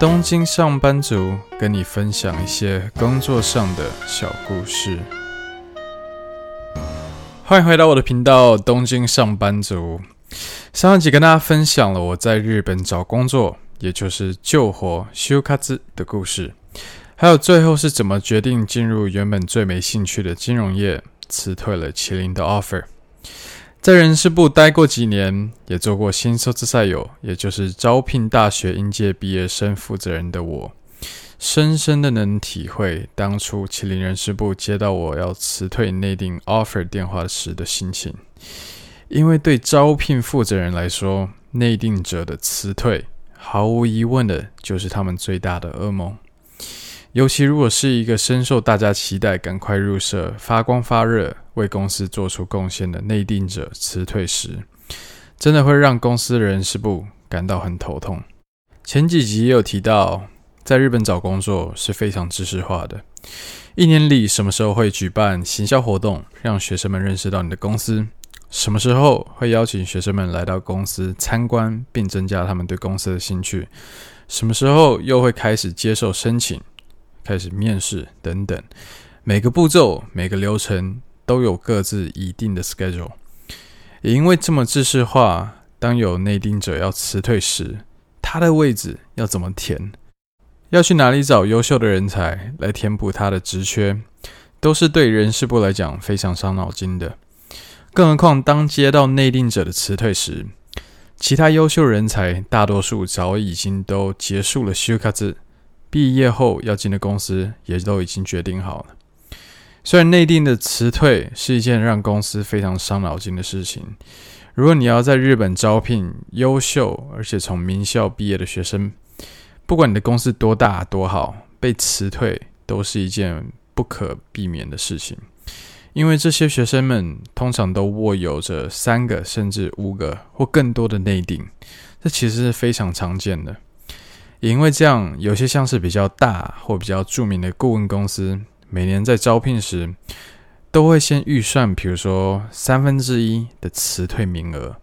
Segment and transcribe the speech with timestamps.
[0.00, 4.98] 东京上班族跟你分享一些工作上的小故事。
[7.44, 10.00] 欢迎回到我的频道《东京上班族》。
[10.72, 16.52] 上一集跟大家分享了我在日本找工作，也就是救活修卡兹的故事，
[17.14, 22.82] 还有最后是怎么决定进入原本最没兴趣的金融业，辞退了麒麟的 offer。
[23.84, 30.72] 在人事部待过几年，也做过新收资赛友，也就是招聘大学应届毕业生负责人的我，
[31.38, 38.14] 深深的能体会当初麒麟人事部接到我要辞退内定 offer 电话时的心情。
[39.08, 43.04] 因为对招聘负责人来说，内定者的辞退，
[43.36, 46.16] 毫无疑问的就是他们最大的噩梦。
[47.14, 54.58] 尤其如果是一个深受大家期待、赶快入社、发光发热、为公司做出贡献的内定者辞退时，
[55.38, 58.20] 真的会让公司人事部感到很头痛。
[58.82, 60.24] 前几集也有提到，
[60.64, 63.04] 在日本找工作是非常知识化的，
[63.76, 68.04] 一年里什么时候会举办行销活动，让学生们认识到你的公司？
[68.50, 73.68] 什么时候会邀请学生们来到公司参观，并增加他们对公司的兴趣？
[74.26, 76.60] 什么时候又会开始接受申请？
[77.24, 78.62] 开始面试等等，
[79.24, 83.12] 每个步骤、每个流程都有各自一定的 schedule。
[84.02, 87.78] 也因为这么制式化，当有内定者要辞退时，
[88.20, 89.92] 他的位置要怎么填？
[90.70, 94.00] 要去哪里找优秀的人才来填补他的职缺，
[94.60, 97.16] 都是对人事部来讲非常伤脑筋的。
[97.92, 100.46] 更何况，当接到内定者的辞退时，
[101.16, 105.12] 其他优秀人才大多数早已经都结束了就活。
[105.94, 108.96] 毕业后要进的公司也都已经决定好了。
[109.84, 113.94] 虽然内定的辞退是一件让公司非常伤脑筋的事情，
[114.54, 118.90] 如果你要在日本招聘优秀而且从名校毕业的学生，
[119.66, 125.16] 不管你的公司多大多好，被辞退都是一件不可避免的事情。
[125.92, 131.46] 因为这些学生们通常都握有着三个甚至五个或更多的内定，
[132.02, 133.54] 这其实是非常常见的。
[134.40, 139.94] 也因为这样，有些像是比较大或比较著名的顾问公司，每年在招聘时
[140.70, 144.76] 都会先预算，比如说三分之一的辞退名额。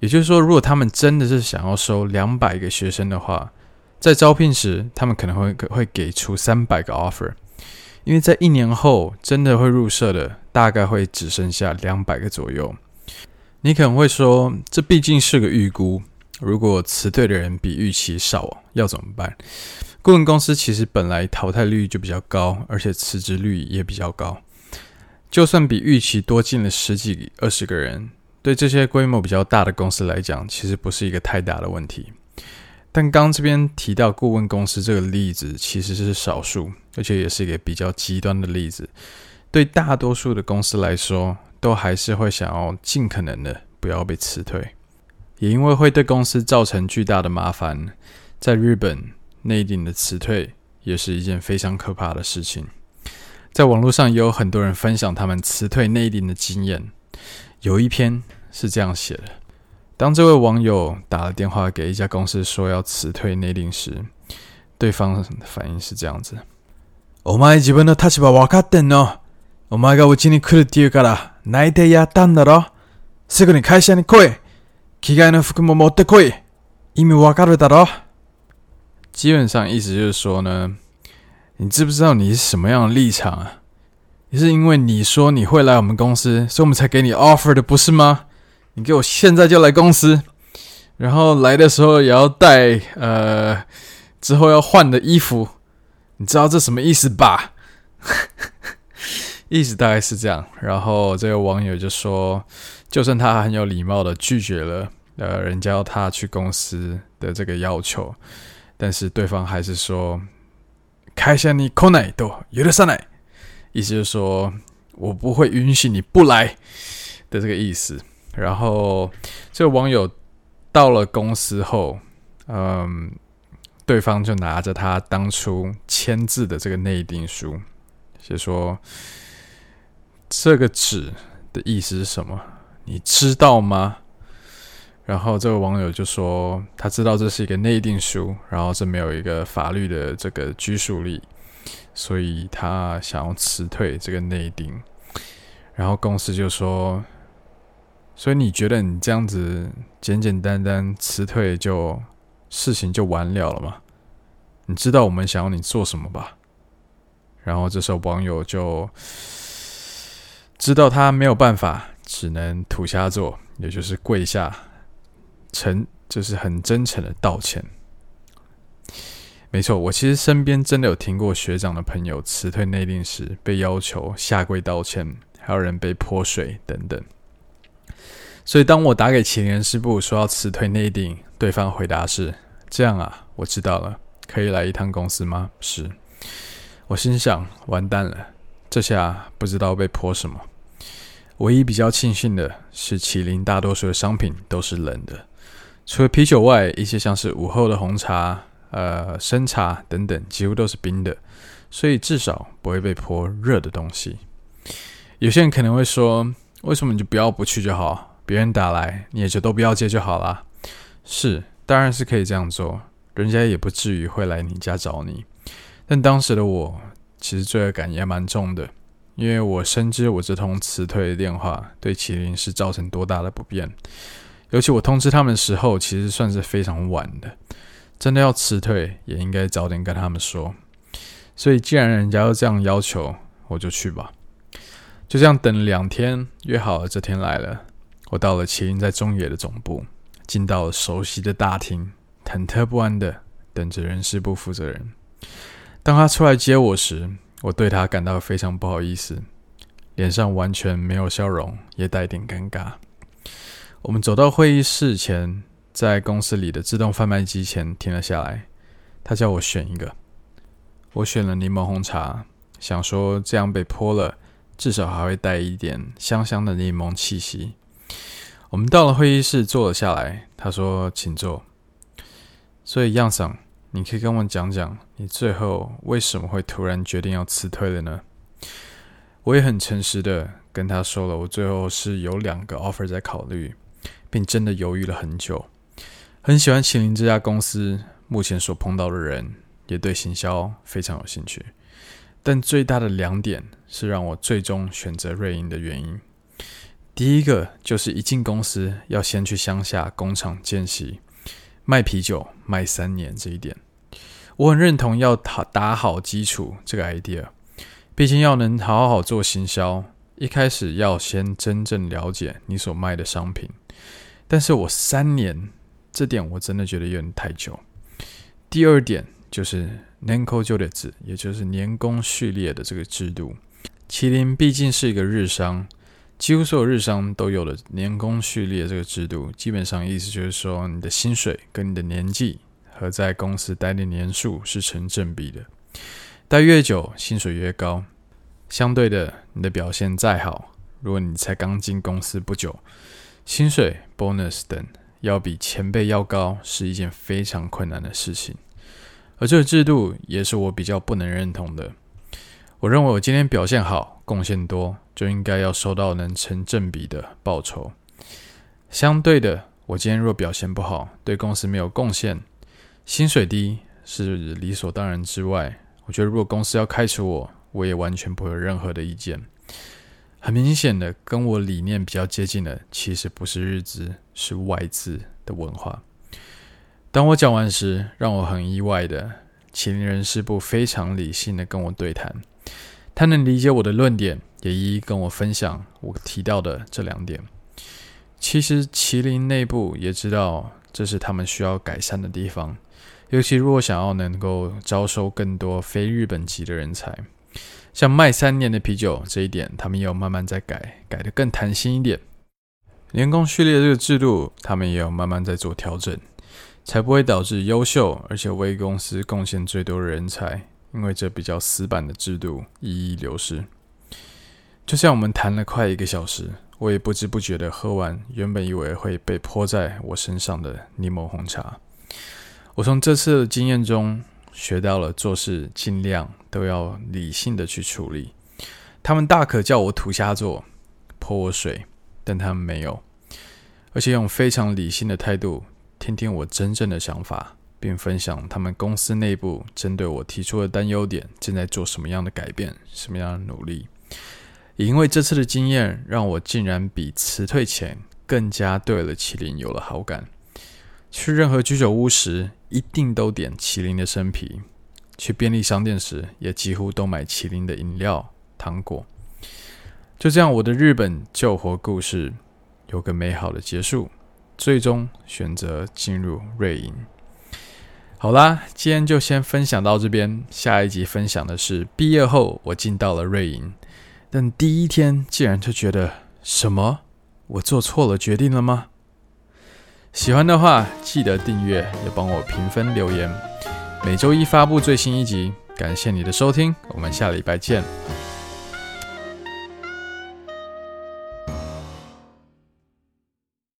[0.00, 3.50] 也就是说，如果他们真的是想要收两百个学生的话，
[3.98, 7.32] 在招聘时，他们可能会会给出三百个 offer，
[8.04, 12.74] 因为在一年后真的会入社的，大概会只剩下两百个左右。
[13.62, 16.02] 你可能会说，这毕竟是个预估。
[16.40, 19.36] 如果辞退的人比预期少，要怎么办？
[20.02, 24.40] 顾问公司其实本来淘汰率就比较高，而且辞职率也比较高。
[25.30, 28.10] 就算比预期多进了十几、二十个人，
[28.42, 32.12] 对这些规模比较大的公司来讲，其实不是一个太大的问题。
[32.92, 38.88] 但刚这边提到顾问公司这个例子，其实是少数，而且也是一个比较极端的例子。
[39.50, 44.75] 对大多数的公司来说，都还是会想要尽可能的不要被辞退。
[45.39, 47.93] 也因为会对公司造成巨大的麻烦，
[48.39, 49.11] 在日本
[49.41, 52.67] 内定的辞退也是一件非常可怕的事情。
[53.51, 56.91] 在网络上也有很多人分享他们辞退内定的经验，
[57.61, 58.21] 有一篇
[58.51, 59.23] 是这样写的：
[59.97, 64.05] 当这位网友打了电话给一家公司说要辞退内定时，
[64.77, 66.37] 对方的反应是这样子：“
[67.23, 69.19] お前自分の立场分かってんの？
[69.69, 72.71] お前がうちに来るって言うから内定やったんだろ？
[73.27, 74.31] すぐに会社に来い。”
[75.05, 76.33] 着替えの服も持ってこい。
[76.93, 77.87] 意味わかるだろ？
[79.11, 80.75] 基本上意思就是说呢，
[81.57, 83.61] 你知不知道你是什么样的立场啊？
[84.29, 88.25] 也是因为你说你会来我们公司，所以我们才给你 offer 的，不是吗？
[88.75, 90.21] 你给我现在就来公司，
[90.97, 93.63] 然后来的时候也要带呃
[94.21, 95.47] 之后要换的衣服，
[96.17, 97.53] 你知道这什么意思吧？
[99.49, 100.45] 意思大概是这样。
[100.61, 102.43] 然后这个网友就说。
[102.91, 108.15] 就算他很有礼貌的拒绝了， 呃，人家要他去公司的这个要求，
[108.77, 110.21] 但是对方还是说，
[111.15, 113.01] 会社に来ないと许さない，
[113.73, 114.53] 意思就是说
[114.93, 116.55] 我不会允许你不来
[117.29, 117.99] 的这个意思。
[118.33, 119.11] 然后
[119.51, 120.09] 这个网友
[120.71, 121.99] 到了公司后，
[122.47, 123.11] 嗯，
[123.85, 127.59] 对方就拿着他当初签字的这个内定书，
[128.21, 128.79] 就说
[130.29, 131.11] 这个纸
[131.51, 132.39] 的意思是什么？
[132.85, 133.97] 你知道吗？
[135.06, 141.22] 然后这个网友就说，他知道这是一个内定书，然后这没有一个法律的这个拘束力，
[141.94, 144.82] 所以他想要辞退这个内定。
[145.74, 147.04] 然后公司就说，
[148.16, 149.70] 所以你觉得你这样子
[150.00, 152.02] 简简单单辞退就
[152.50, 153.76] 事情就完了了吗？
[154.66, 156.36] 你知道我们想要你做什么吧？”
[157.44, 158.90] 然后这时候网友就
[160.58, 164.52] 知道他没有办法，只能土下座，也就是跪下，
[165.56, 167.64] 诚就是很真诚的道歉。
[169.50, 177.02] 没错，我其实身边真的有听过学长的朋友辞退内定时被要求下跪道歉，还有人被泼水等等。
[178.44, 182.34] 所以当我打给麒麟人事部说要辞退内定，对方回答是
[182.68, 185.90] ：“这样啊，我知道了，可以来一趟公司吗？”是。
[186.88, 188.28] 我心想：完蛋了，
[188.68, 190.38] 这下不知道被泼什么。
[191.38, 195.26] 唯一比较庆幸的是，麒麟大多数的商品都是冷的，
[195.86, 198.42] 除了啤酒外，一些像是午后的红茶。
[198.72, 201.16] 呃，生茶等等，几乎都是冰的，
[201.70, 204.18] 所以至少不会被泼热的东西。
[205.18, 208.18] 有些人可能会说，为什么你就不要不去就好？
[208.26, 210.42] 别人打来，你也就都不要接就好啦。
[211.04, 212.82] 是，当然是可以这样做，
[213.14, 215.24] 人家也不至于会来你家找你。
[215.86, 216.80] 但当时的我，
[217.18, 218.68] 其实罪恶感也蛮重的，
[219.14, 223.72] 因为我深知我这通辞退的电话对麒麟是造成多大的不便，
[224.50, 227.36] 尤其我通知他们的时候，其实算是非常晚的。
[227.98, 230.54] 真的要辞退，也应该早点跟他们说。
[231.34, 233.14] 所以，既然人家要这样要求，
[233.48, 234.12] 我就去吧。
[235.08, 237.62] 就这样等了两天，约好了这天来了。
[238.10, 239.84] 我到了麒麟在中野的总部，
[240.26, 241.92] 进到了熟悉的大厅，
[242.24, 243.22] 忐忑不安的
[243.52, 244.92] 等着人事部负责人。
[245.82, 247.10] 当他出来接我时，
[247.42, 249.22] 我对他感到非常不好意思，
[249.94, 252.72] 脸上完全没有笑容，也带点尴尬。
[253.82, 255.42] 我们走到会议室前。
[255.76, 258.46] 在公司里的自动贩卖机前停了下来，
[259.04, 259.94] 他叫我选一个，
[260.94, 262.24] 我选了柠檬红茶，
[262.58, 264.16] 想说这样被泼了，
[264.56, 267.56] 至少还会带一点香香的柠檬气息。
[268.48, 271.42] 我们到了会议室坐了下来，他说：“请坐。”
[272.64, 273.36] 所以样桑，
[273.72, 278.00] 你可以跟我讲讲，你最后为什么会突然决定要辞退了呢？
[279.24, 283.54] 我也很诚实的跟他说了，我最后是有两个 offer 在考虑，
[284.10, 285.46] 并真的犹豫了很久。
[286.22, 289.34] 很喜欢麒麟这家公司，目前所碰到的人
[289.68, 291.46] 也对行销非常有兴趣。
[292.22, 296.00] 但最大的两点是让我最终选择瑞银的原因。
[296.94, 301.00] 第一个就是一进公司要先去乡下工厂见习，
[301.64, 303.54] 卖啤酒卖三年这一点，
[304.36, 307.28] 我很认同要打打好基础这个 idea。
[307.94, 309.84] 毕竟要能好好做行销，
[310.16, 313.48] 一开始要先真正了解你所卖的商品。
[314.26, 315.50] 但是我三年。
[315.92, 317.58] 这点我真的觉得有点太久。
[318.50, 319.66] 第二点就是
[320.00, 323.34] 年功序列制，也就是年功序列的这个制度。
[323.88, 325.66] 麒麟毕竟是一个日商，
[326.18, 329.32] 几乎所有日商都有了年功序列这个制度。
[329.32, 332.40] 基本上意思就是说，你的薪水跟你的年纪
[332.74, 335.46] 和在公司待的年数是成正比的。
[336.28, 337.82] 待越久，薪水越高。
[338.48, 342.58] 相对的，你的表现再好，如果你才刚进公司不久，
[343.24, 344.66] 薪水、bonus 等。
[345.02, 348.34] 要比前辈要高是一件非常困难的事情，
[349.18, 351.70] 而这个制度也是我比较不能认同的。
[352.58, 357.70] 我认为我今天表现好、贡献多，就应该要收到能成正比的报酬。
[358.70, 362.22] 相对的，我今天若表现不好，对公司没有贡献，
[362.84, 369.18] 薪水低是理所当然之外，我觉得如果公司要开除我，我也完全不会有任何的意见。
[370.20, 375.82] 很明显的，跟我理念比较接近的，其实不是日资，是外资的文化。
[376.90, 379.10] 当我讲完时，让我很意外的，
[379.52, 382.22] 麒麟人事部非常理性的跟我对谈，
[382.94, 387.22] 他能理解我的论点，也一一跟我分享我提到的这两点。
[388.18, 392.56] 其实麒麟内部也知道，这是他们需要改善的地方，
[393.10, 396.98] 尤其如果想要能够招收更多非日本籍的人才。
[397.76, 402.00] 像卖三年的啤酒这一点，他们也有慢慢在改，改得更弹性一点。
[402.92, 405.94] 员工序列这个制度，他们也有慢慢在做调整，
[406.64, 410.40] 才不会导致优秀而且为公司贡献最多的人才，
[410.72, 413.44] 因为这比较死板的制度一一流失。
[414.64, 421.58] 就像我们谈了快一个小时，我也不知不觉的喝完原本以为会被泼在我身上的柠檬红茶。
[422.54, 424.02] 我从这次的经验中。
[424.36, 428.12] 学到了做事尽量都要理性的去处理。
[428.82, 430.44] 他们大可叫我土下座，
[430.98, 431.64] 泼我水，
[432.04, 432.82] 但他们没有，
[433.72, 435.42] 而且用非常理性的态度
[435.78, 443.66] 听听我真正的想法，并分享他们公司内部针对我提出的担忧点正在做什么样的改变，什么样的努力。
[444.56, 450.06] 也因为这次的经验，让我竟然比辞退前更加对了麒麟有了好感。
[450.98, 454.40] 去任何居酒屋时，一定都点麒麟的生啤，
[454.96, 458.86] 去便利商店时也几乎都买麒麟的饮料、糖果。
[459.98, 462.14] 就这样，我的日本救活故事
[462.70, 463.90] 有个美好的结束，
[464.38, 466.72] 最终选择进入瑞银。
[467.98, 470.24] 好啦，今天就先分享到这边。
[470.30, 473.52] 下一集分享的是毕业后我进到了瑞银，
[474.08, 476.80] 但第一天竟然就觉得什么？
[477.26, 478.68] 我做错了决定了吗？
[479.96, 483.10] 喜欢的话记得订阅，也帮我评分留言。
[483.82, 487.64] 每周一发布最新一集，感谢你的收听，我们下礼拜见。